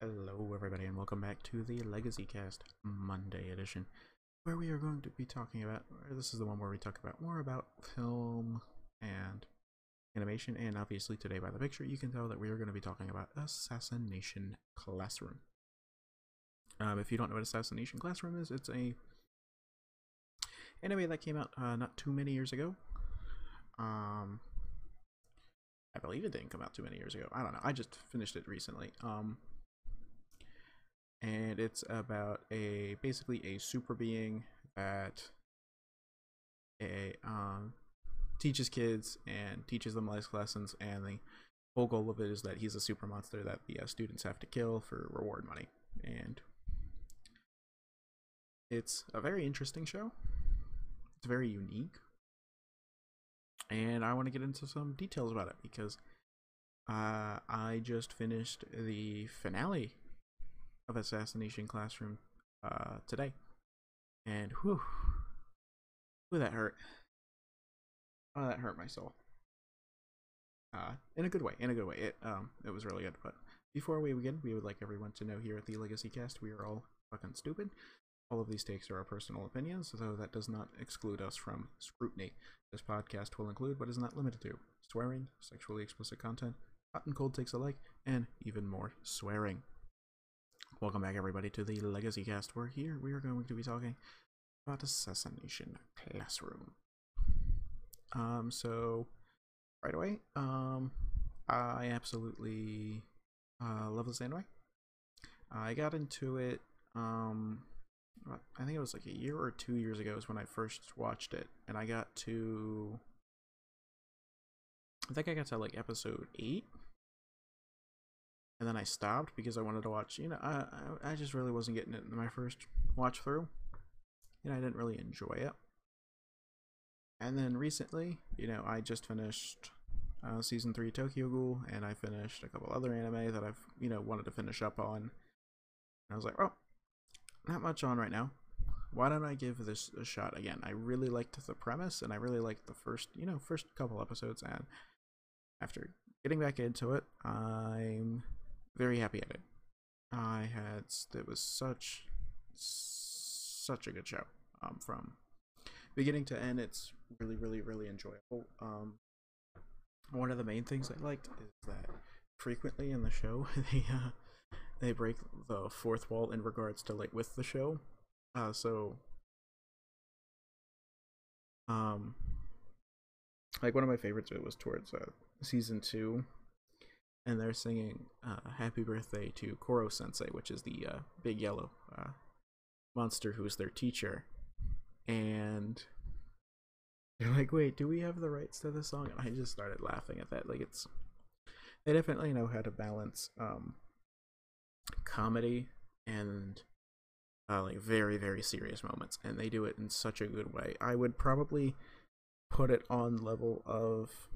[0.00, 3.84] Hello, everybody, and welcome back to the Legacy Cast Monday edition,
[4.44, 5.82] where we are going to be talking about.
[6.08, 8.60] This is the one where we talk about more about film
[9.02, 9.44] and
[10.16, 12.72] animation, and obviously today by the picture you can tell that we are going to
[12.72, 15.40] be talking about Assassination Classroom.
[16.78, 18.94] Um, if you don't know what Assassination Classroom is, it's a
[20.80, 22.76] anime that came out uh, not too many years ago.
[23.80, 24.38] Um,
[25.96, 27.26] I believe it didn't come out too many years ago.
[27.32, 27.60] I don't know.
[27.64, 28.92] I just finished it recently.
[29.02, 29.38] Um,
[31.22, 34.44] and it's about a basically a super being
[34.76, 35.22] that
[36.80, 37.72] a um
[38.38, 41.18] teaches kids and teaches them life lessons and the
[41.78, 44.40] whole goal of it is that he's a super monster that the uh, students have
[44.40, 45.68] to kill for reward money.
[46.02, 46.40] And
[48.68, 50.10] it's a very interesting show.
[51.16, 51.94] It's very unique.
[53.70, 55.98] And i want to get into some details about it because
[56.88, 59.92] uh, i just finished the finale
[60.88, 62.18] of Assassination Classroom
[62.64, 63.32] uh, today,
[64.26, 64.80] and whew,
[66.30, 66.74] whew, that hurt.
[68.36, 69.14] Oh, that hurt my soul.
[70.74, 71.54] Uh, in a good way.
[71.58, 71.96] In a good way.
[71.96, 73.16] It um, it was really good.
[73.22, 73.34] But
[73.74, 76.50] before we begin, we would like everyone to know here at the Legacy Cast, we
[76.50, 77.70] are all fucking stupid.
[78.30, 81.68] All of these takes are our personal opinions, though that does not exclude us from
[81.78, 82.32] scrutiny.
[82.72, 84.58] This podcast will include, but is not limited to,
[84.90, 86.54] swearing, sexually explicit content,
[86.92, 89.62] hot and cold takes alike, and even more swearing.
[90.80, 92.54] Welcome back, everybody, to the Legacy Cast.
[92.54, 93.00] We're here.
[93.02, 93.96] We are going to be talking
[94.64, 96.70] about Assassination Classroom.
[98.14, 99.08] Um, so
[99.84, 100.92] right away, um,
[101.48, 103.02] I absolutely
[103.60, 104.44] uh, love this anime.
[105.50, 106.60] I got into it.
[106.94, 107.64] Um,
[108.30, 110.96] I think it was like a year or two years ago is when I first
[110.96, 113.00] watched it, and I got to.
[115.10, 116.66] I think I got to like episode eight
[118.60, 120.18] and then I stopped because I wanted to watch.
[120.18, 120.64] You know, I
[121.04, 123.48] I just really wasn't getting it in my first watch through.
[124.44, 125.52] and I didn't really enjoy it.
[127.20, 129.70] And then recently, you know, I just finished
[130.24, 133.88] uh, season three Tokyo Ghoul, and I finished a couple other anime that I've you
[133.88, 134.96] know wanted to finish up on.
[134.96, 135.10] And
[136.12, 136.52] I was like, oh,
[137.46, 138.30] not much on right now.
[138.92, 140.60] Why don't I give this a shot again?
[140.62, 144.00] I really liked the premise, and I really liked the first, you know, first couple
[144.00, 144.42] episodes.
[144.42, 144.64] And
[145.60, 145.90] after
[146.22, 148.22] getting back into it, I'm
[148.78, 149.40] very happy at it.
[150.12, 150.84] I had
[151.14, 152.06] it was such
[152.54, 154.24] such a good show
[154.62, 155.12] um, from
[155.94, 156.58] beginning to end.
[156.60, 158.46] It's really really really enjoyable.
[158.60, 158.94] Um,
[160.12, 161.90] one of the main things I liked is that
[162.40, 164.10] frequently in the show they uh,
[164.80, 165.16] they break
[165.48, 167.80] the fourth wall in regards to like with the show.
[168.34, 168.96] Uh, so
[171.66, 172.14] um
[173.62, 175.04] like one of my favorites it was towards uh,
[175.42, 176.24] season two
[177.28, 181.70] and they're singing uh, "Happy Birthday" to Koro Sensei, which is the uh, big yellow
[181.96, 182.08] uh,
[182.96, 184.24] monster who's their teacher,
[185.06, 185.84] and
[187.20, 189.82] they're like, "Wait, do we have the rights to this song?" And I just started
[189.82, 190.48] laughing at that.
[190.48, 190.88] Like, it's
[191.84, 193.74] they definitely know how to balance um,
[195.04, 195.68] comedy
[196.06, 196.62] and
[197.50, 200.76] uh, like very very serious moments, and they do it in such a good way.
[200.80, 201.74] I would probably
[202.50, 204.30] put it on level of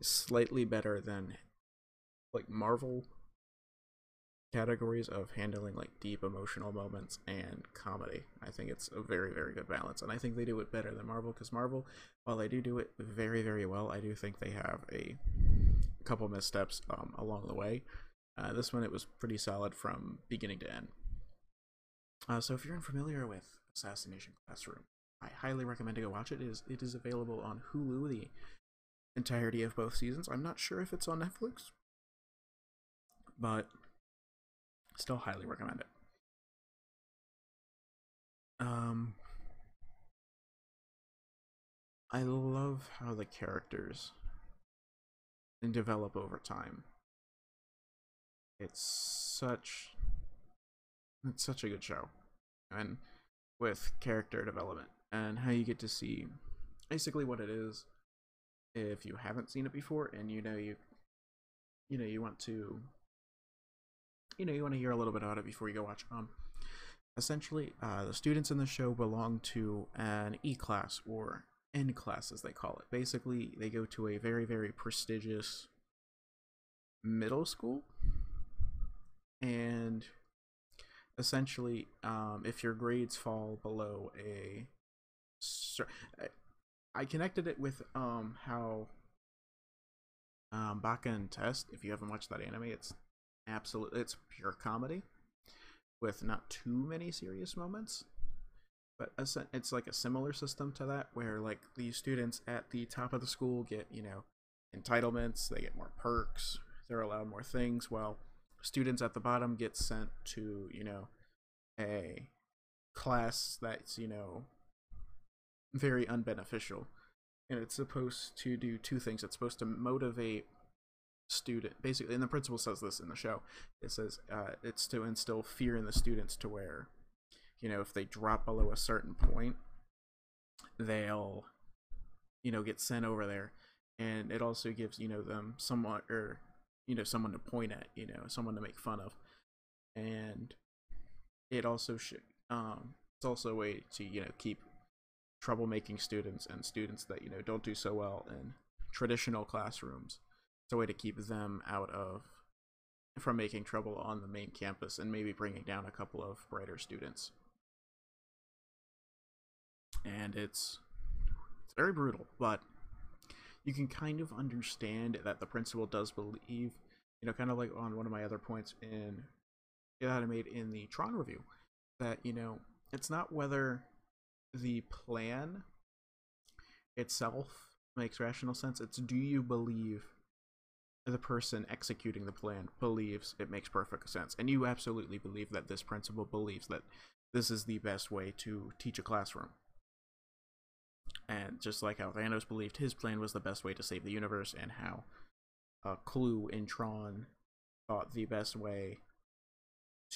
[0.00, 1.34] slightly better than
[2.34, 3.04] like Marvel
[4.54, 8.22] categories of handling like deep emotional moments and comedy.
[8.40, 10.94] I think it's a very very good balance, and I think they do it better
[10.94, 11.86] than Marvel because Marvel,
[12.24, 15.16] while they do do it very very well, I do think they have a
[16.04, 17.82] couple missteps um, along the way.
[18.38, 20.88] Uh, this one it was pretty solid from beginning to end.
[22.28, 24.84] Uh, so if you're unfamiliar with Assassination Classroom,
[25.20, 26.40] I highly recommend to go watch it.
[26.40, 28.28] It is it is available on Hulu the
[29.16, 30.28] entirety of both seasons.
[30.30, 31.70] I'm not sure if it's on Netflix
[33.38, 33.68] but
[34.96, 35.86] still highly recommend it.
[38.60, 39.14] Um,
[42.12, 44.12] I love how the characters
[45.62, 46.84] and develop over time.
[48.60, 49.96] It's such
[51.26, 52.08] it's such a good show.
[52.70, 52.98] And
[53.58, 56.26] with character development and how you get to see
[56.88, 57.84] basically what it is
[58.74, 60.76] if you haven't seen it before and you know you
[61.88, 62.80] you know you want to
[64.38, 66.04] you know you want to hear a little bit about it before you go watch.
[66.10, 66.28] Um,
[67.16, 71.44] essentially, uh, the students in the show belong to an E class or
[71.74, 72.86] N class, as they call it.
[72.90, 75.68] Basically, they go to a very very prestigious
[77.02, 77.82] middle school,
[79.42, 80.04] and
[81.18, 84.66] essentially, um, if your grades fall below a
[86.94, 88.86] I connected it with um how
[90.52, 91.68] um Baka and Test.
[91.72, 92.94] If you haven't watched that anime, it's
[93.46, 95.02] absolute it's pure comedy
[96.00, 98.04] with not too many serious moments
[98.98, 99.10] but
[99.52, 103.20] it's like a similar system to that where like the students at the top of
[103.20, 104.24] the school get you know
[104.76, 106.58] entitlements they get more perks
[106.88, 108.18] they're allowed more things while
[108.62, 111.08] students at the bottom get sent to you know
[111.78, 112.28] a
[112.94, 114.44] class that's you know
[115.74, 116.86] very unbeneficial.
[117.50, 119.22] And it's supposed to do two things.
[119.22, 120.46] It's supposed to motivate
[121.28, 123.40] student basically and the principal says this in the show.
[123.82, 126.88] It says uh, it's to instill fear in the students to where
[127.60, 129.56] you know if they drop below a certain point
[130.78, 131.44] they'll
[132.42, 133.52] you know get sent over there.
[133.98, 136.40] And it also gives you know them somewhat or
[136.86, 139.14] you know someone to point at you know someone to make fun of.
[139.96, 140.54] And
[141.50, 144.60] it also should um it's also a way to you know keep
[145.42, 148.54] troublemaking students and students that you know don't do so well in
[148.92, 150.20] traditional classrooms
[150.64, 152.22] it's a way to keep them out of
[153.18, 156.78] from making trouble on the main campus and maybe bringing down a couple of brighter
[156.78, 157.30] students
[160.04, 160.78] and it's
[161.64, 162.60] it's very brutal but
[163.64, 166.70] you can kind of understand that the principal does believe, you
[167.26, 169.24] know, kind of like on one of my other points in
[170.00, 171.42] that I made in the Tron review,
[171.98, 172.58] that you know
[172.92, 173.82] it's not whether
[174.52, 175.62] the plan
[176.96, 177.46] itself
[177.96, 178.80] makes rational sense.
[178.80, 180.02] It's do you believe
[181.06, 185.68] the person executing the plan believes it makes perfect sense, and you absolutely believe that
[185.68, 186.82] this principal believes that
[187.32, 189.50] this is the best way to teach a classroom.
[191.28, 194.10] And just like how Thanos believed his plan was the best way to save the
[194.10, 195.04] universe, and how
[195.84, 197.26] uh, Clu in Tron
[197.88, 198.98] thought the best way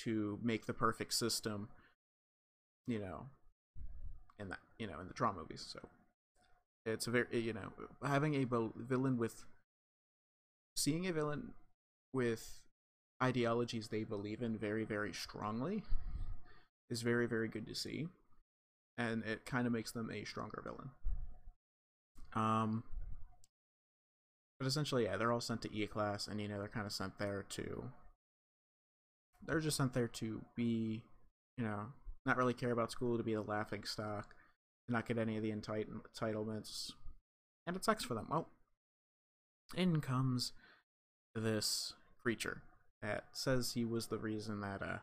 [0.05, 1.69] to make the perfect system,
[2.87, 3.27] you know,
[4.39, 5.67] in that, you know, in the Tron movies.
[5.71, 5.81] So
[6.87, 7.73] it's a very, you know,
[8.07, 8.47] having a
[8.77, 9.45] villain with,
[10.79, 11.53] seeing a villain
[12.13, 12.61] with
[13.23, 15.83] ideologies they believe in very, very strongly
[16.89, 18.09] is very, very good to see
[18.99, 20.91] and it kind of makes them a stronger villain.
[22.35, 22.83] Um,
[24.59, 26.93] but essentially, yeah, they're all sent to E class, and you know they're kind of
[26.93, 27.85] sent there to.
[29.47, 31.03] They're just sent there to be,
[31.57, 31.87] you know,
[32.27, 34.35] not really care about school, to be the laughing stock,
[34.87, 36.93] to not get any of the entitlements,
[37.67, 38.27] and it sucks for them.
[38.29, 38.49] Well,
[39.77, 40.53] in comes
[41.39, 42.63] this creature
[43.03, 44.99] that says he was the reason that uh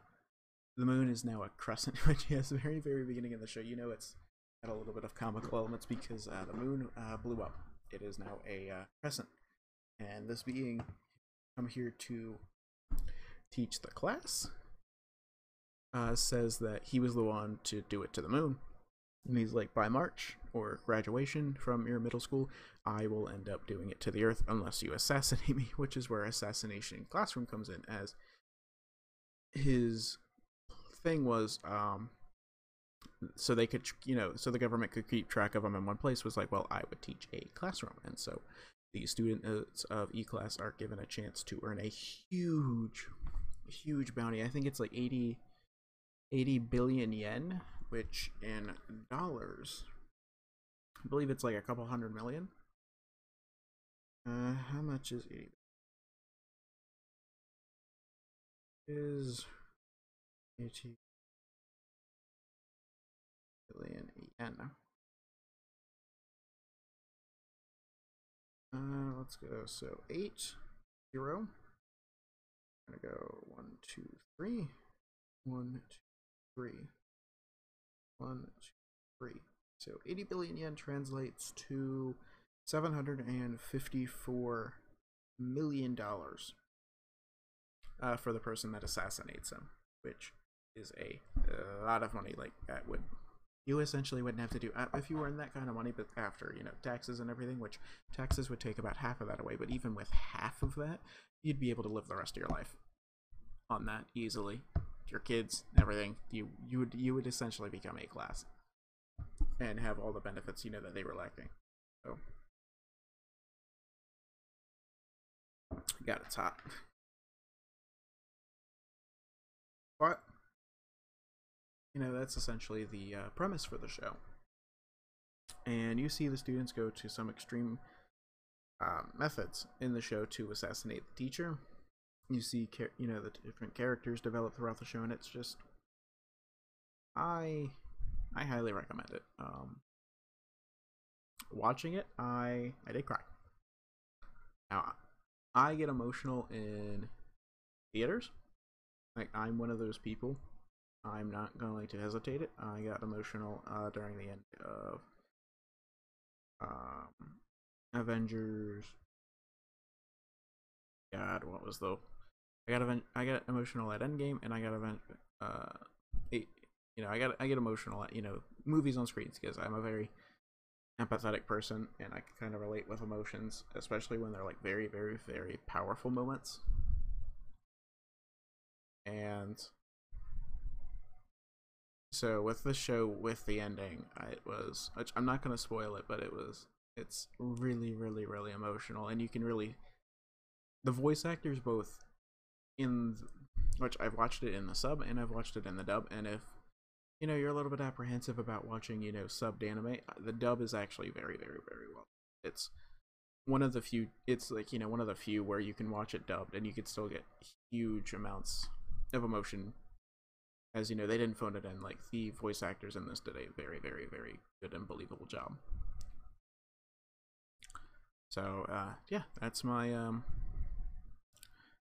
[0.77, 3.59] the moon is now a crescent, which is very, very beginning of the show.
[3.59, 4.15] You know it's
[4.63, 7.57] got a little bit of comical elements because uh, the moon uh, blew up.
[7.91, 9.29] It is now a uh, crescent.
[9.99, 10.83] And this being
[11.55, 12.35] come here to
[13.51, 14.49] teach the class
[15.93, 18.57] uh, says that he was the one to do it to the moon.
[19.27, 22.49] And he's like, by March or graduation from your middle school,
[22.85, 26.09] I will end up doing it to the earth unless you assassinate me, which is
[26.09, 28.15] where assassination classroom comes in as
[29.51, 30.17] his
[31.03, 32.09] thing was um
[33.35, 35.95] so they could you know so the government could keep track of them in one
[35.95, 37.93] place was like well i would teach a classroom.
[38.03, 38.41] And so
[38.93, 43.07] the students of e-class are given a chance to earn a huge
[43.67, 44.43] huge bounty.
[44.43, 45.37] I think it's like 80
[46.31, 48.71] 80 billion yen which in
[49.09, 49.83] dollars
[51.05, 52.47] i believe it's like a couple hundred million
[54.27, 55.51] uh how much is 80
[58.87, 59.45] is
[60.59, 60.97] 80
[63.75, 64.55] billion yen.
[68.73, 69.65] Uh, let's go.
[69.65, 70.53] So eight
[71.11, 71.47] zero.
[72.87, 74.67] I'm gonna go one two three,
[75.45, 75.97] one two
[76.55, 76.87] three,
[78.17, 78.69] one two
[79.19, 79.41] three.
[79.79, 82.15] So 80 billion yen translates to
[82.65, 84.73] 754
[85.37, 86.53] million dollars
[88.01, 89.69] uh, for the person that assassinates him,
[90.01, 90.33] which
[90.75, 91.19] is a,
[91.83, 92.33] lot of money.
[92.37, 93.03] Like that would
[93.65, 96.07] you essentially wouldn't have to do uh, if you earn that kind of money, but
[96.17, 97.79] after you know taxes and everything, which
[98.15, 99.55] taxes would take about half of that away.
[99.55, 100.99] But even with half of that,
[101.43, 102.75] you'd be able to live the rest of your life
[103.69, 104.61] on that easily.
[105.09, 108.45] Your kids, everything, you you would you would essentially become a class
[109.59, 111.49] and have all the benefits you know that they were lacking.
[112.05, 112.17] So,
[116.05, 116.57] got it's hot.
[119.99, 120.21] But
[121.95, 124.17] you know that's essentially the uh, premise for the show
[125.65, 127.79] and you see the students go to some extreme
[128.83, 131.57] uh, methods in the show to assassinate the teacher
[132.29, 135.55] you see you know the different characters develop throughout the show and it's just
[137.15, 137.69] i
[138.35, 139.77] i highly recommend it um
[141.53, 143.19] watching it i i did cry
[144.71, 144.93] now
[145.53, 147.07] i get emotional in
[147.95, 148.29] theaters.
[149.15, 150.35] Like I'm one of those people.
[151.05, 152.51] I'm not going to hesitate it.
[152.59, 154.99] I got emotional uh, during the end of
[156.59, 157.37] um,
[157.93, 158.83] Avengers.
[161.13, 161.97] God, what was the?
[162.67, 163.03] I got event.
[163.15, 164.99] I got emotional at Endgame, and I got event.
[165.39, 165.71] Uh,
[166.95, 169.73] you know, I got I get emotional at you know movies on screens because I'm
[169.73, 170.09] a very
[171.01, 174.87] empathetic person, and I can kind of relate with emotions, especially when they're like very,
[174.87, 176.59] very, very powerful moments.
[179.05, 179.61] And
[182.11, 184.89] so with the show, with the ending, it was.
[185.15, 186.65] I'm not gonna spoil it, but it was.
[186.97, 189.75] It's really, really, really emotional, and you can really.
[190.85, 192.05] The voice actors both
[192.77, 193.15] in
[193.79, 196.25] which I've watched it in the sub and I've watched it in the dub, and
[196.27, 196.41] if
[197.25, 200.61] you know you're a little bit apprehensive about watching you know subbed anime, the dub
[200.61, 202.03] is actually very, very, very well.
[202.43, 202.69] It's
[203.45, 204.09] one of the few.
[204.27, 206.67] It's like you know one of the few where you can watch it dubbed and
[206.67, 207.23] you can still get
[207.71, 208.69] huge amounts
[209.11, 209.73] of emotion
[210.75, 213.35] as you know they didn't phone it in like the voice actors in this did
[213.35, 215.53] a very very very good and believable job
[218.29, 220.25] so uh yeah that's my um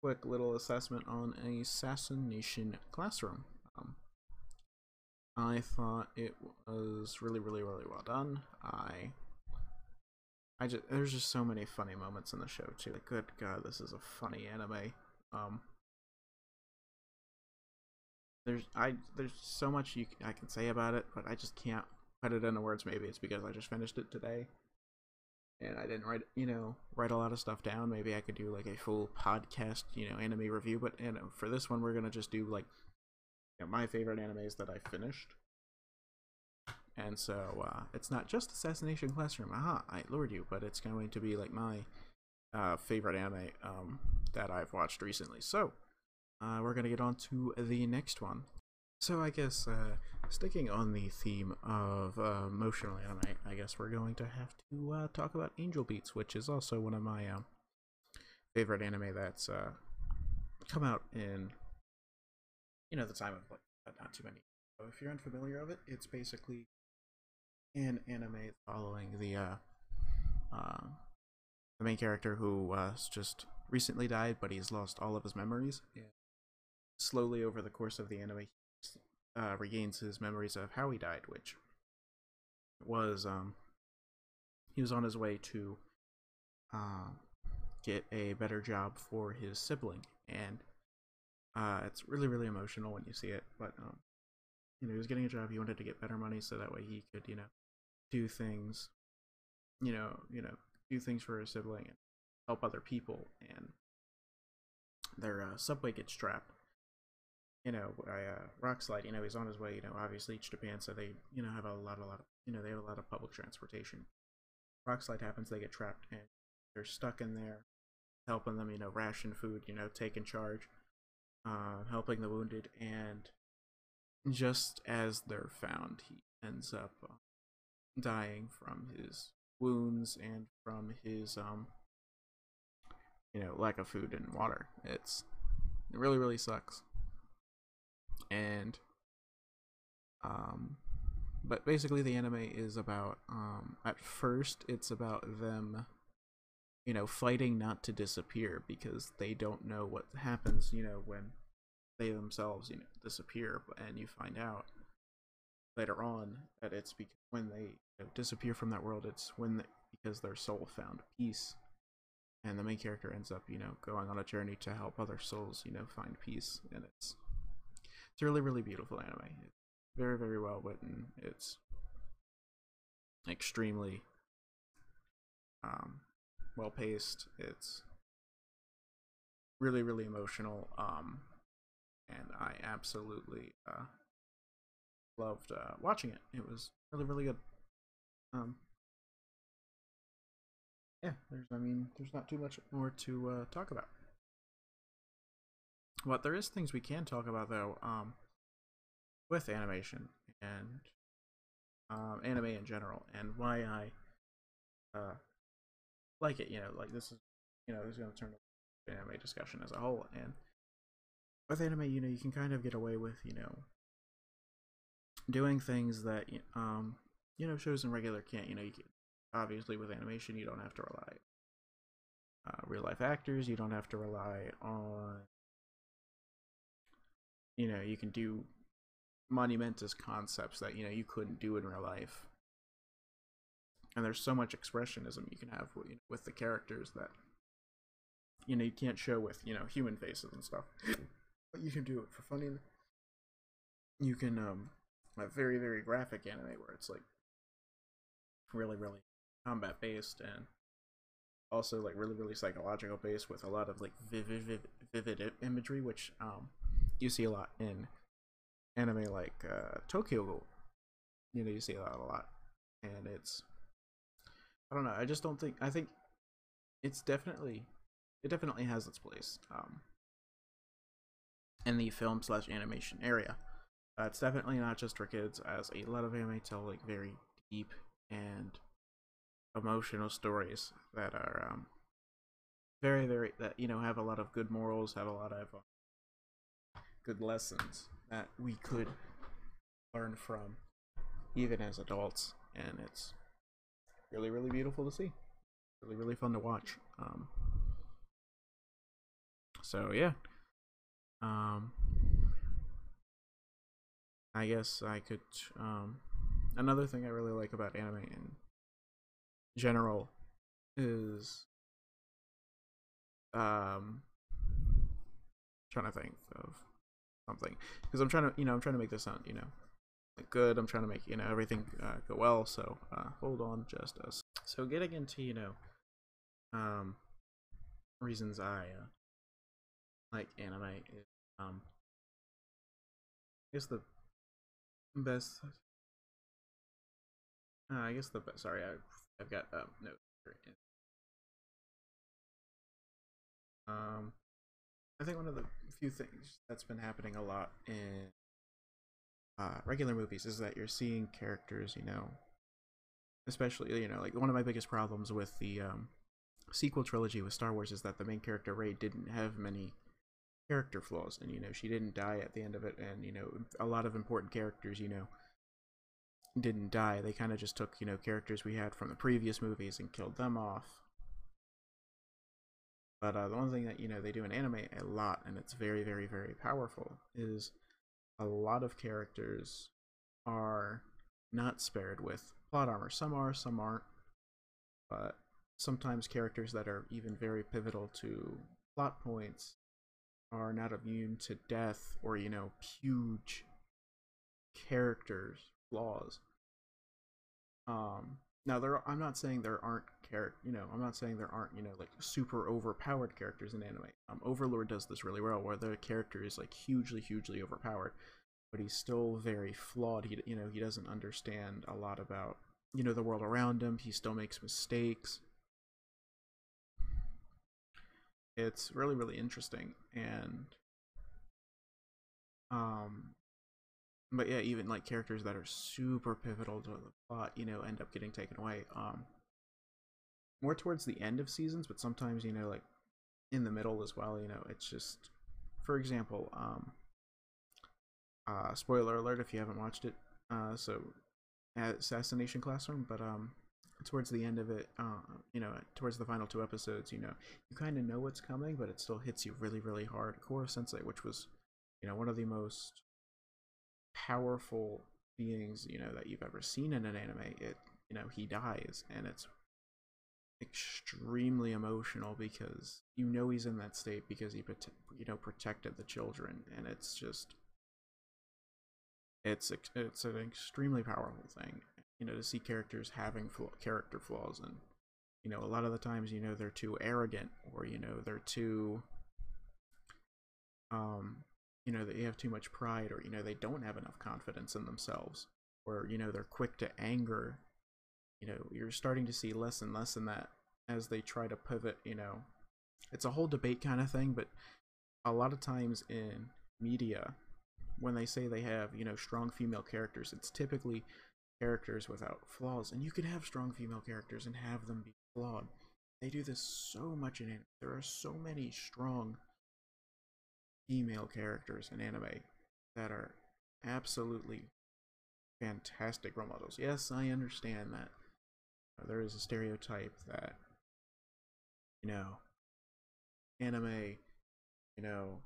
[0.00, 3.44] quick little assessment on assassination classroom
[3.76, 3.96] um
[5.38, 6.34] i thought it
[6.66, 9.10] was really really really well done i
[10.60, 13.62] i just there's just so many funny moments in the show too like good god
[13.64, 14.92] this is a funny anime
[15.32, 15.60] um
[18.48, 21.84] there's I there's so much you I can say about it, but I just can't
[22.22, 22.86] put it into words.
[22.86, 24.46] Maybe it's because I just finished it today,
[25.60, 27.90] and I didn't write you know write a lot of stuff down.
[27.90, 31.50] Maybe I could do like a full podcast you know anime review, but and for
[31.50, 32.64] this one we're gonna just do like
[33.58, 35.28] you know, my favorite animes that I finished.
[36.96, 41.10] And so uh, it's not just Assassination Classroom, aha, I lured you, but it's going
[41.10, 41.78] to be like my
[42.52, 43.98] uh, favorite anime um,
[44.32, 45.40] that I've watched recently.
[45.40, 45.72] So
[46.42, 48.44] uh, we're gonna get on to the next one.
[49.00, 49.96] So I guess uh,
[50.28, 54.92] sticking on the theme of uh, emotional anime, I guess we're going to have to
[54.92, 57.40] uh, talk about Angel Beats, which is also one of my uh,
[58.56, 59.48] favorite anime that's
[60.68, 61.52] come out in
[62.90, 63.60] you know the time of like
[64.00, 64.40] not too many.
[64.78, 66.66] So if you're unfamiliar of it, it's basically
[67.74, 69.54] an anime following the uh,
[70.52, 70.86] uh,
[71.78, 75.82] the main character who uh, just recently died, but he's lost all of his memories.
[75.94, 76.02] Yeah
[76.98, 78.48] slowly over the course of the anime
[79.36, 81.56] uh, regains his memories of how he died, which
[82.84, 83.54] was um,
[84.74, 85.76] he was on his way to
[86.74, 87.10] uh,
[87.84, 90.58] get a better job for his sibling, and
[91.56, 93.44] uh, it's really really emotional when you see it.
[93.58, 93.96] But um,
[94.80, 95.50] you know, he was getting a job.
[95.50, 97.50] He wanted to get better money so that way he could you know
[98.10, 98.88] do things,
[99.82, 100.54] you know, you know,
[100.90, 101.96] do things for his sibling and
[102.46, 103.28] help other people.
[103.48, 103.68] And
[105.16, 106.52] their uh, subway gets trapped
[107.68, 110.38] you know, I, uh, rock slide, you know, he's on his way, you know, obviously
[110.38, 112.70] to Japan, so they, you know, have a lot, a lot of, you know, they
[112.70, 114.06] have a lot of public transportation.
[114.86, 116.22] Rock slide happens, they get trapped, and
[116.74, 117.58] they're stuck in there,
[118.26, 120.70] helping them, you know, ration food, you know, taking charge,
[121.48, 123.28] uh, helping the wounded, and
[124.30, 127.14] just as they're found, he ends up uh,
[127.98, 131.68] dying from his wounds and from his, um,
[133.32, 134.66] you know, lack of food and water.
[134.84, 135.24] It's,
[135.92, 136.82] it really, really sucks
[138.30, 138.78] and
[140.24, 140.76] um
[141.44, 145.86] but basically the anime is about um at first it's about them
[146.86, 151.32] you know fighting not to disappear because they don't know what happens you know when
[151.98, 154.66] they themselves you know disappear and you find out
[155.76, 159.62] later on that it's because when they you know, disappear from that world it's when
[159.90, 161.54] because their soul found peace
[162.44, 165.18] and the main character ends up you know going on a journey to help other
[165.20, 167.16] souls you know find peace and it's
[168.18, 169.30] it's really, really beautiful anime.
[169.42, 169.54] It's
[169.96, 171.06] very, very well written.
[171.22, 171.56] It's
[173.30, 174.02] extremely
[175.62, 176.00] um,
[176.56, 177.26] well paced.
[177.38, 177.82] It's
[179.60, 180.66] really, really emotional.
[180.76, 181.20] Um,
[182.08, 183.84] and I absolutely uh,
[185.16, 186.18] loved uh, watching it.
[186.32, 187.36] It was really, really good.
[188.32, 188.56] Um,
[191.02, 193.88] yeah, there's, I mean, there's not too much more to uh, talk about.
[196.04, 198.14] But there is things we can talk about though, um,
[199.30, 200.08] with animation
[200.40, 200.80] and
[201.90, 203.90] um, anime in general, and why I
[204.98, 205.14] uh,
[206.20, 206.50] like it.
[206.50, 207.18] You know, like this is,
[207.66, 208.30] you know, this is going to turn
[208.86, 210.06] to anime discussion as a whole.
[210.14, 210.32] And
[211.48, 213.58] with anime, you know, you can kind of get away with, you know,
[215.30, 216.24] doing things that,
[216.54, 216.96] um,
[217.38, 218.48] you know, shows in regular can't.
[218.48, 218.84] You know, you can,
[219.34, 221.16] obviously with animation, you don't have to rely
[222.48, 223.48] uh, real life actors.
[223.48, 225.22] You don't have to rely on
[227.58, 228.44] you know you can do
[229.28, 232.24] monumentous concepts that you know you couldn't do in real life
[233.94, 237.08] and there's so much expressionism you can have with, with the characters that
[238.46, 240.64] you know you can't show with you know human faces and stuff
[241.52, 242.48] but you can do it for funny.
[244.00, 244.70] You can um
[245.18, 247.02] a very very graphic anime where it's like
[248.54, 248.98] really really
[249.46, 250.46] combat based and
[251.50, 254.60] also like really really psychological based with a lot of like vivid vivid,
[254.92, 256.48] vivid imagery which um
[257.00, 257.88] you see a lot in
[258.76, 260.44] anime like uh Tokyo Ghoul.
[261.34, 262.26] You know you see that a lot.
[262.82, 263.42] And it's
[264.70, 265.88] I don't know I just don't think I think
[266.82, 267.64] it's definitely
[268.22, 269.80] it definitely has its place um
[271.68, 273.36] in the film slash animation area.
[274.00, 277.12] Uh, it's definitely not just for kids as a lot of anime tell like very
[277.50, 277.74] deep
[278.10, 278.58] and
[279.54, 281.66] emotional stories that are um,
[282.80, 285.48] very very that you know have a lot of good morals have a lot of
[285.54, 288.86] uh, good lessons that we could
[289.94, 290.56] learn from
[291.34, 292.34] even as adults.
[292.56, 293.12] And it's
[294.10, 295.10] really really beautiful to see.
[295.82, 296.76] Really really fun to watch.
[296.98, 297.28] Um
[299.60, 300.12] so yeah
[301.22, 301.72] um
[304.34, 305.20] i guess i could
[305.58, 305.96] um
[306.56, 308.32] another thing i really like about anime in
[309.56, 310.08] general
[310.76, 311.46] is
[313.34, 314.02] um
[315.72, 316.54] trying to think of
[317.28, 319.46] something because i'm trying to you know i'm trying to make this sound you know
[320.30, 323.66] good i'm trying to make you know everything uh, go well so uh, hold on
[323.68, 325.50] just us so getting into you know
[326.52, 326.96] um
[328.00, 328.84] reasons i uh,
[330.12, 331.06] like anime is
[331.38, 331.60] um
[333.52, 333.80] i guess the
[334.96, 335.40] best
[337.72, 338.74] uh, i guess the best sorry i
[339.20, 339.98] I've got um, notes.
[343.66, 344.12] Um,
[345.00, 345.44] I think one of the
[345.78, 348.10] few things that's been happening a lot in
[349.38, 352.08] uh, regular movies is that you're seeing characters, you know,
[353.26, 355.88] especially you know, like one of my biggest problems with the um,
[356.52, 359.72] sequel trilogy with Star Wars is that the main character Rey didn't have many
[360.48, 363.12] character flaws, and you know, she didn't die at the end of it, and you
[363.12, 363.28] know,
[363.60, 365.06] a lot of important characters, you know,
[366.40, 367.00] didn't die.
[367.00, 369.92] They kind of just took, you know, characters we had from the previous movies and
[369.92, 370.66] killed them off.
[373.00, 375.36] But uh, the one thing that, you know, they do in anime a lot, and
[375.36, 377.52] it's very, very, very powerful, is
[378.18, 379.68] a lot of characters
[380.26, 380.82] are
[381.32, 382.90] not spared with plot armor.
[382.90, 383.84] Some are, some aren't.
[384.90, 385.14] But
[385.58, 388.38] sometimes characters that are even very pivotal to
[388.74, 389.54] plot points
[390.30, 393.44] are not immune to death or, you know, huge
[394.68, 395.38] characters
[395.70, 396.20] flaws.
[397.66, 401.32] Um, now there, I'm not saying there aren't character, you know, I'm not saying there
[401.32, 403.88] aren't, you know, like super overpowered characters in anime.
[404.08, 407.92] Um, Overlord does this really well, where the character is like hugely, hugely overpowered,
[408.50, 410.06] but he's still very flawed.
[410.06, 412.38] He, you know, he doesn't understand a lot about,
[412.74, 413.78] you know, the world around him.
[413.78, 415.20] He still makes mistakes.
[418.38, 420.46] It's really, really interesting, and
[422.52, 423.14] um,
[424.12, 427.80] but yeah, even like characters that are super pivotal to the plot, you know, end
[427.80, 428.62] up getting taken away.
[428.76, 429.04] Um,
[430.40, 432.62] more towards the end of seasons, but sometimes you know, like
[433.32, 434.20] in the middle as well.
[434.20, 435.10] You know, it's just,
[435.64, 436.70] for example, um,
[438.28, 439.94] uh, spoiler alert if you haven't watched it.
[440.30, 440.80] Uh, so,
[441.56, 443.32] Assassination Classroom, but um,
[443.84, 447.12] towards the end of it, uh, you know, towards the final two episodes, you know,
[447.50, 450.16] you kind of know what's coming, but it still hits you really, really hard.
[450.20, 451.28] Koro Sensei, which was,
[451.82, 452.82] you know, one of the most
[453.94, 454.84] powerful
[455.18, 457.56] beings you know that you've ever seen in an anime it
[457.90, 459.26] you know he dies and it's
[460.40, 464.44] extremely emotional because you know he's in that state because he
[464.96, 467.34] you know protected the children and it's just
[469.24, 471.60] it's it's an extremely powerful thing
[472.00, 473.30] you know to see characters having
[473.62, 474.56] character flaws and
[475.24, 478.00] you know a lot of the times you know they're too arrogant or you know
[478.04, 478.82] they're too
[480.70, 481.24] um
[481.68, 484.54] you know, they have too much pride or, you know, they don't have enough confidence
[484.54, 485.26] in themselves
[485.66, 487.40] or, you know, they're quick to anger.
[488.22, 490.30] You know, you're starting to see less and less in that
[490.66, 492.22] as they try to pivot, you know.
[492.90, 494.28] It's a whole debate kind of thing, but
[495.04, 497.12] a lot of times in media,
[497.78, 500.84] when they say they have, you know, strong female characters, it's typically
[501.40, 502.72] characters without flaws.
[502.72, 505.46] And you can have strong female characters and have them be flawed.
[506.00, 507.44] They do this so much in anime.
[507.60, 509.16] There are so many strong
[510.68, 512.20] female characters in anime
[512.76, 513.14] that are
[513.66, 514.42] absolutely
[515.40, 516.56] fantastic role models.
[516.58, 517.88] Yes, I understand that
[518.86, 520.34] there is a stereotype that,
[521.82, 522.18] you know,
[523.40, 523.96] anime,
[524.76, 525.18] you know,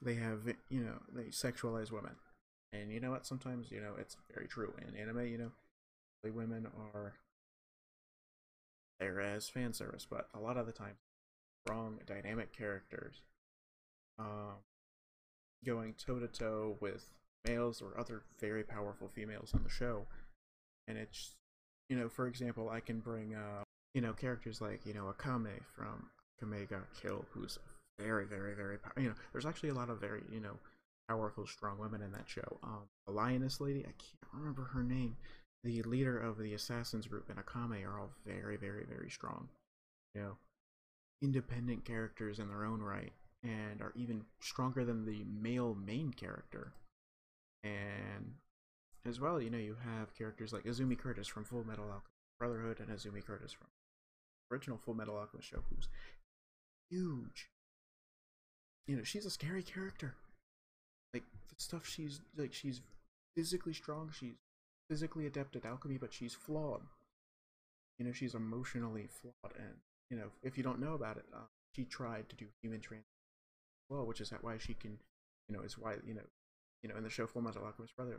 [0.00, 2.16] they have you know they sexualize women,
[2.72, 3.26] and you know what?
[3.26, 5.26] Sometimes you know it's very true in anime.
[5.26, 5.50] You know,
[6.22, 7.14] the women are
[9.00, 10.96] there as fan service, but a lot of the time,
[11.66, 13.20] strong dynamic characters,
[14.18, 14.62] um,
[15.64, 17.04] going toe to toe with
[17.46, 20.06] males or other very powerful females on the show,
[20.88, 21.34] and it's
[21.88, 25.60] you know, for example, I can bring uh, you know characters like you know Akame
[25.76, 26.08] from
[26.42, 27.58] Akame ga Kill, who's
[27.98, 29.02] very, very, very, powerful.
[29.02, 30.56] you know, there's actually a lot of very, you know,
[31.08, 32.58] powerful, strong women in that show.
[32.62, 35.16] Um, the lioness lady, I can't remember her name.
[35.64, 39.48] The leader of the assassins group and Akame are all very, very, very strong.
[40.14, 40.36] You know,
[41.22, 43.12] independent characters in their own right,
[43.42, 46.72] and are even stronger than the male main character.
[47.62, 48.34] And
[49.06, 52.06] as well, you know, you have characters like Izumi Curtis from Full Metal Alchemist
[52.38, 53.68] Brotherhood and Izumi Curtis from
[54.50, 55.88] original Full Metal Alchemist show, who's
[56.90, 57.48] huge
[58.86, 60.14] you know she's a scary character
[61.12, 62.80] like the stuff she's like she's
[63.34, 64.34] physically strong she's
[64.88, 66.82] physically adept at alchemy but she's flawed.
[67.98, 69.74] You know she's emotionally flawed and
[70.10, 73.04] you know if you don't know about it uh, she tried to do human trans
[73.88, 74.98] well which is why she can
[75.48, 76.22] you know is why you know
[76.82, 78.16] you know in the show full metal alchemist brother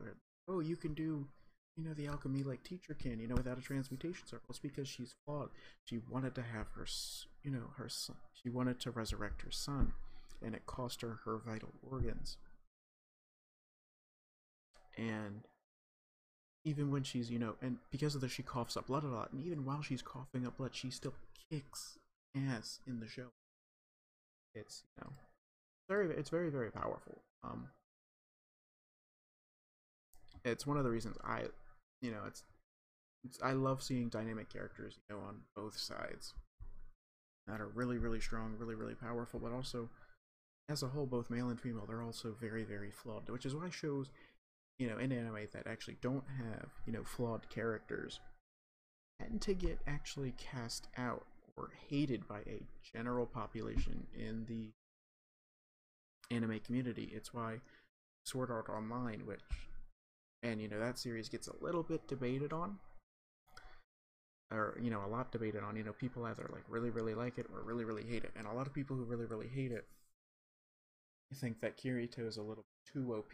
[0.47, 1.27] oh you can do
[1.75, 4.45] you know the alchemy like teacher can you know without a transmutation circle.
[4.49, 5.49] It's because she's flawed.
[5.85, 6.85] She wanted to have her
[7.43, 9.93] you know her son she wanted to resurrect her son
[10.41, 12.37] and it cost her her vital organs.
[14.97, 15.41] And
[16.65, 19.31] even when she's, you know, and because of this, she coughs up blood a lot.
[19.31, 21.13] And even while she's coughing up blood, she still
[21.49, 21.97] kicks
[22.35, 23.27] ass in the show.
[24.55, 25.13] It's, you know,
[25.89, 27.21] very, it's very, very powerful.
[27.43, 27.67] Um,
[30.45, 31.43] it's one of the reasons I,
[32.01, 32.43] you know, it's,
[33.25, 36.33] it's I love seeing dynamic characters, you know, on both sides
[37.47, 39.89] that are really, really strong, really, really powerful, but also
[40.69, 43.69] as a whole, both male and female, they're also very, very flawed, which is why
[43.69, 44.09] shows,
[44.79, 48.19] you know, in anime that actually don't have, you know, flawed characters
[49.19, 54.71] tend to get actually cast out or hated by a general population in the
[56.35, 57.11] anime community.
[57.13, 57.59] It's why
[58.25, 59.41] Sword Art Online, which,
[60.41, 62.79] and you know, that series gets a little bit debated on,
[64.51, 65.75] or you know, a lot debated on.
[65.75, 68.47] You know, people either like really, really like it or really, really hate it, and
[68.47, 69.85] a lot of people who really, really hate it
[71.33, 73.33] think that Kirito is a little too OP,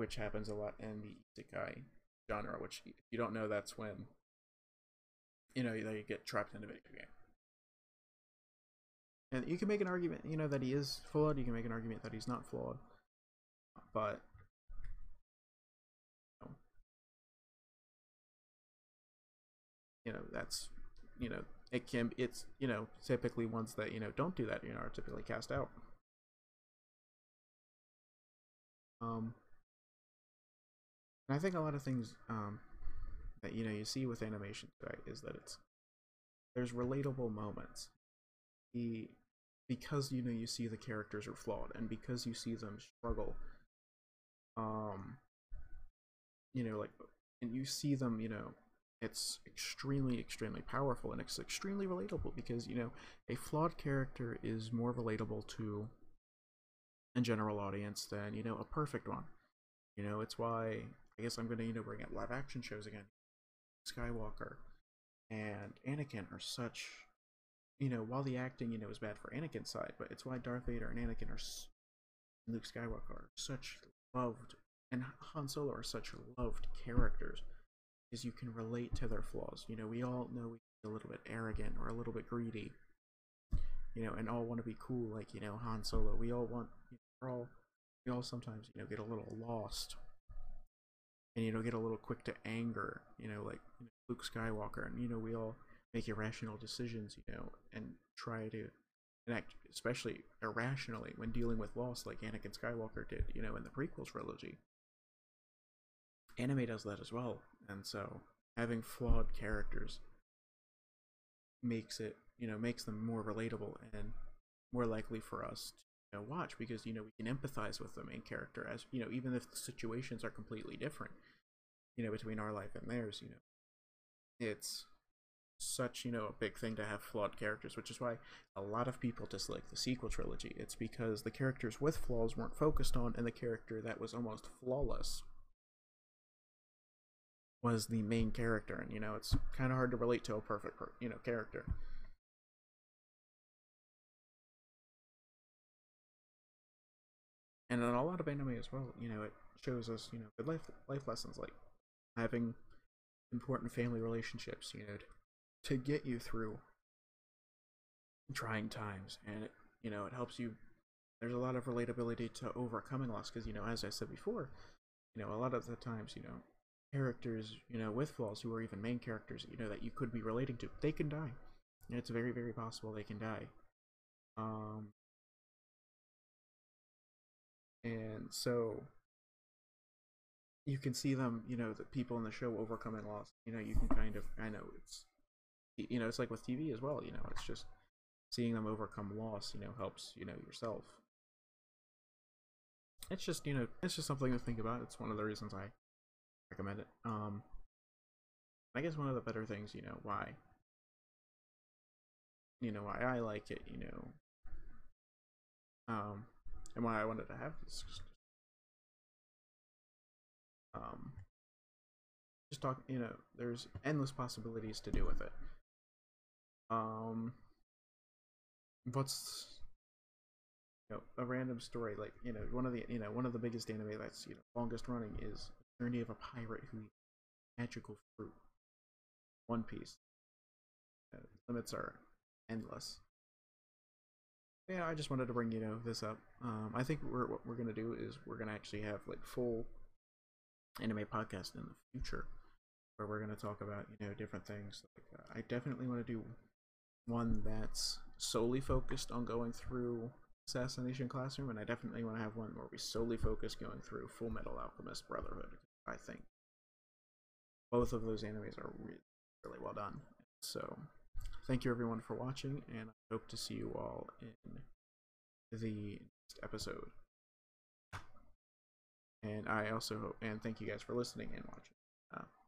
[0.00, 1.82] which happens a lot in the isekai
[2.26, 2.56] genre.
[2.58, 4.06] Which, if you don't know, that's when
[5.54, 7.06] you know you get trapped in a video game.
[9.30, 11.36] And you can make an argument, you know, that he is flawed.
[11.36, 12.78] You can make an argument that he's not flawed,
[13.92, 14.22] but
[20.06, 20.70] you know that's
[21.20, 24.64] you know it can it's you know typically ones that you know don't do that
[24.64, 25.68] you know are typically cast out
[29.02, 29.34] Um,
[31.30, 32.58] and I think a lot of things um,
[33.40, 35.58] that you know you see with animation today is that it's
[36.56, 37.88] there's relatable moments.
[38.74, 39.08] The
[39.68, 43.36] because you know you see the characters are flawed and because you see them struggle.
[44.56, 45.18] Um,
[46.52, 46.90] you know, like,
[47.40, 48.54] and you see them, you know,
[49.00, 52.90] it's extremely, extremely powerful and it's extremely relatable because you know
[53.28, 55.88] a flawed character is more relatable to
[57.16, 59.24] a general audience than you know a perfect one.
[59.96, 60.82] You know, it's why
[61.20, 63.04] I guess I'm gonna you know bring up live action shows again.
[63.86, 64.54] Skywalker
[65.30, 66.88] and Anakin are such,
[67.78, 70.38] you know, while the acting you know is bad for Anakin's side, but it's why
[70.38, 71.38] Darth Vader and Anakin are,
[72.46, 73.78] and Luke Skywalker are such
[74.14, 74.54] loved,
[74.92, 75.04] and
[75.34, 77.42] Han Solo are such loved characters,
[78.10, 79.66] because you can relate to their flaws.
[79.68, 82.72] You know, we all know we're a little bit arrogant or a little bit greedy,
[83.94, 86.14] you know, and all want to be cool, like you know Han Solo.
[86.18, 87.48] We all want, you know, all,
[88.06, 89.96] we all sometimes you know get a little lost,
[91.36, 94.24] and you know get a little quick to anger, you know, like you know, Luke
[94.24, 95.56] Skywalker, and you know we all
[95.94, 98.68] make irrational decisions, you know, and try to
[99.32, 103.70] act especially irrationally when dealing with loss, like Anakin Skywalker did, you know, in the
[103.70, 104.58] prequel trilogy.
[106.38, 107.38] Anime does that as well,
[107.68, 108.20] and so
[108.56, 109.98] having flawed characters
[111.62, 114.12] makes it you know makes them more relatable and
[114.72, 115.74] more likely for us
[116.18, 119.10] know, watch because you know we can empathize with the main character as you know
[119.12, 121.12] even if the situations are completely different
[121.96, 123.36] you know between our life and theirs you know.
[124.40, 124.86] It's
[125.58, 128.16] such you know a big thing to have flawed characters which is why
[128.56, 130.54] a lot of people dislike the sequel trilogy.
[130.56, 134.46] It's because the characters with flaws weren't focused on and the character that was almost
[134.62, 135.22] flawless
[137.62, 140.40] was the main character and you know it's kind of hard to relate to a
[140.40, 141.66] perfect you know character
[147.70, 149.32] and in a lot of anime as well, you know, it
[149.64, 151.52] shows us, you know, good life life lessons like
[152.16, 152.54] having
[153.32, 155.04] important family relationships, you know, to,
[155.64, 156.58] to get you through
[158.34, 159.50] trying times, and it,
[159.82, 160.52] you know, it helps you.
[161.20, 164.48] There's a lot of relatability to overcoming loss because, you know, as I said before,
[165.14, 166.40] you know, a lot of the times, you know,
[166.92, 170.10] characters, you know, with flaws who are even main characters, you know, that you could
[170.10, 171.32] be relating to, they can die.
[171.88, 173.46] And it's very, very possible they can die.
[174.38, 174.88] Um,
[177.84, 178.84] and so
[180.66, 183.28] you can see them, you know, the people in the show overcoming loss.
[183.46, 185.04] You know, you can kind of, I know it's,
[185.76, 187.00] you know, it's like with TV as well.
[187.04, 187.64] You know, it's just
[188.30, 189.52] seeing them overcome loss.
[189.54, 190.84] You know, helps you know yourself.
[193.10, 194.82] It's just, you know, it's just something to think about.
[194.82, 195.64] It's one of the reasons I
[196.50, 196.86] recommend it.
[197.04, 197.42] Um,
[198.74, 200.28] I guess one of the better things, you know, why,
[202.60, 204.08] you know, why I like it, you know,
[205.88, 206.26] um,
[206.76, 207.84] and why I wanted to have this.
[210.74, 211.12] Um,
[212.50, 215.32] just talk you know there's endless possibilities to do with it.
[216.70, 217.32] Um
[218.92, 219.60] what's
[220.88, 223.32] you know a random story like you know one of the you know one of
[223.32, 227.00] the biggest anime that's you know longest running is journey of a pirate who eats
[227.58, 228.32] magical fruit.
[229.46, 229.96] One piece.
[231.14, 231.94] Uh, limits are
[232.48, 233.00] endless
[234.70, 236.18] yeah i just wanted to bring you know this up.
[236.42, 239.66] Um i think we're what we're gonna do is we're gonna actually have like full
[240.80, 242.24] anime podcast in the future
[242.96, 244.82] where we're to talk about you know different things.
[244.96, 246.22] Like uh, i definitely want to do
[247.06, 250.10] one that's solely focused on going through
[250.46, 254.08] assassination classroom and i definitely want to have one where we solely focus going through
[254.08, 255.50] full metal alchemist brotherhood
[255.86, 256.20] i think
[257.70, 258.98] both of those animes are really,
[259.44, 260.00] really well done.
[260.40, 260.78] So
[261.46, 264.28] thank you everyone for watching and i hope to see you all in
[265.50, 266.90] the next episode
[269.22, 271.74] and I also hope and thank you guys for listening and watching.
[272.16, 272.39] Uh,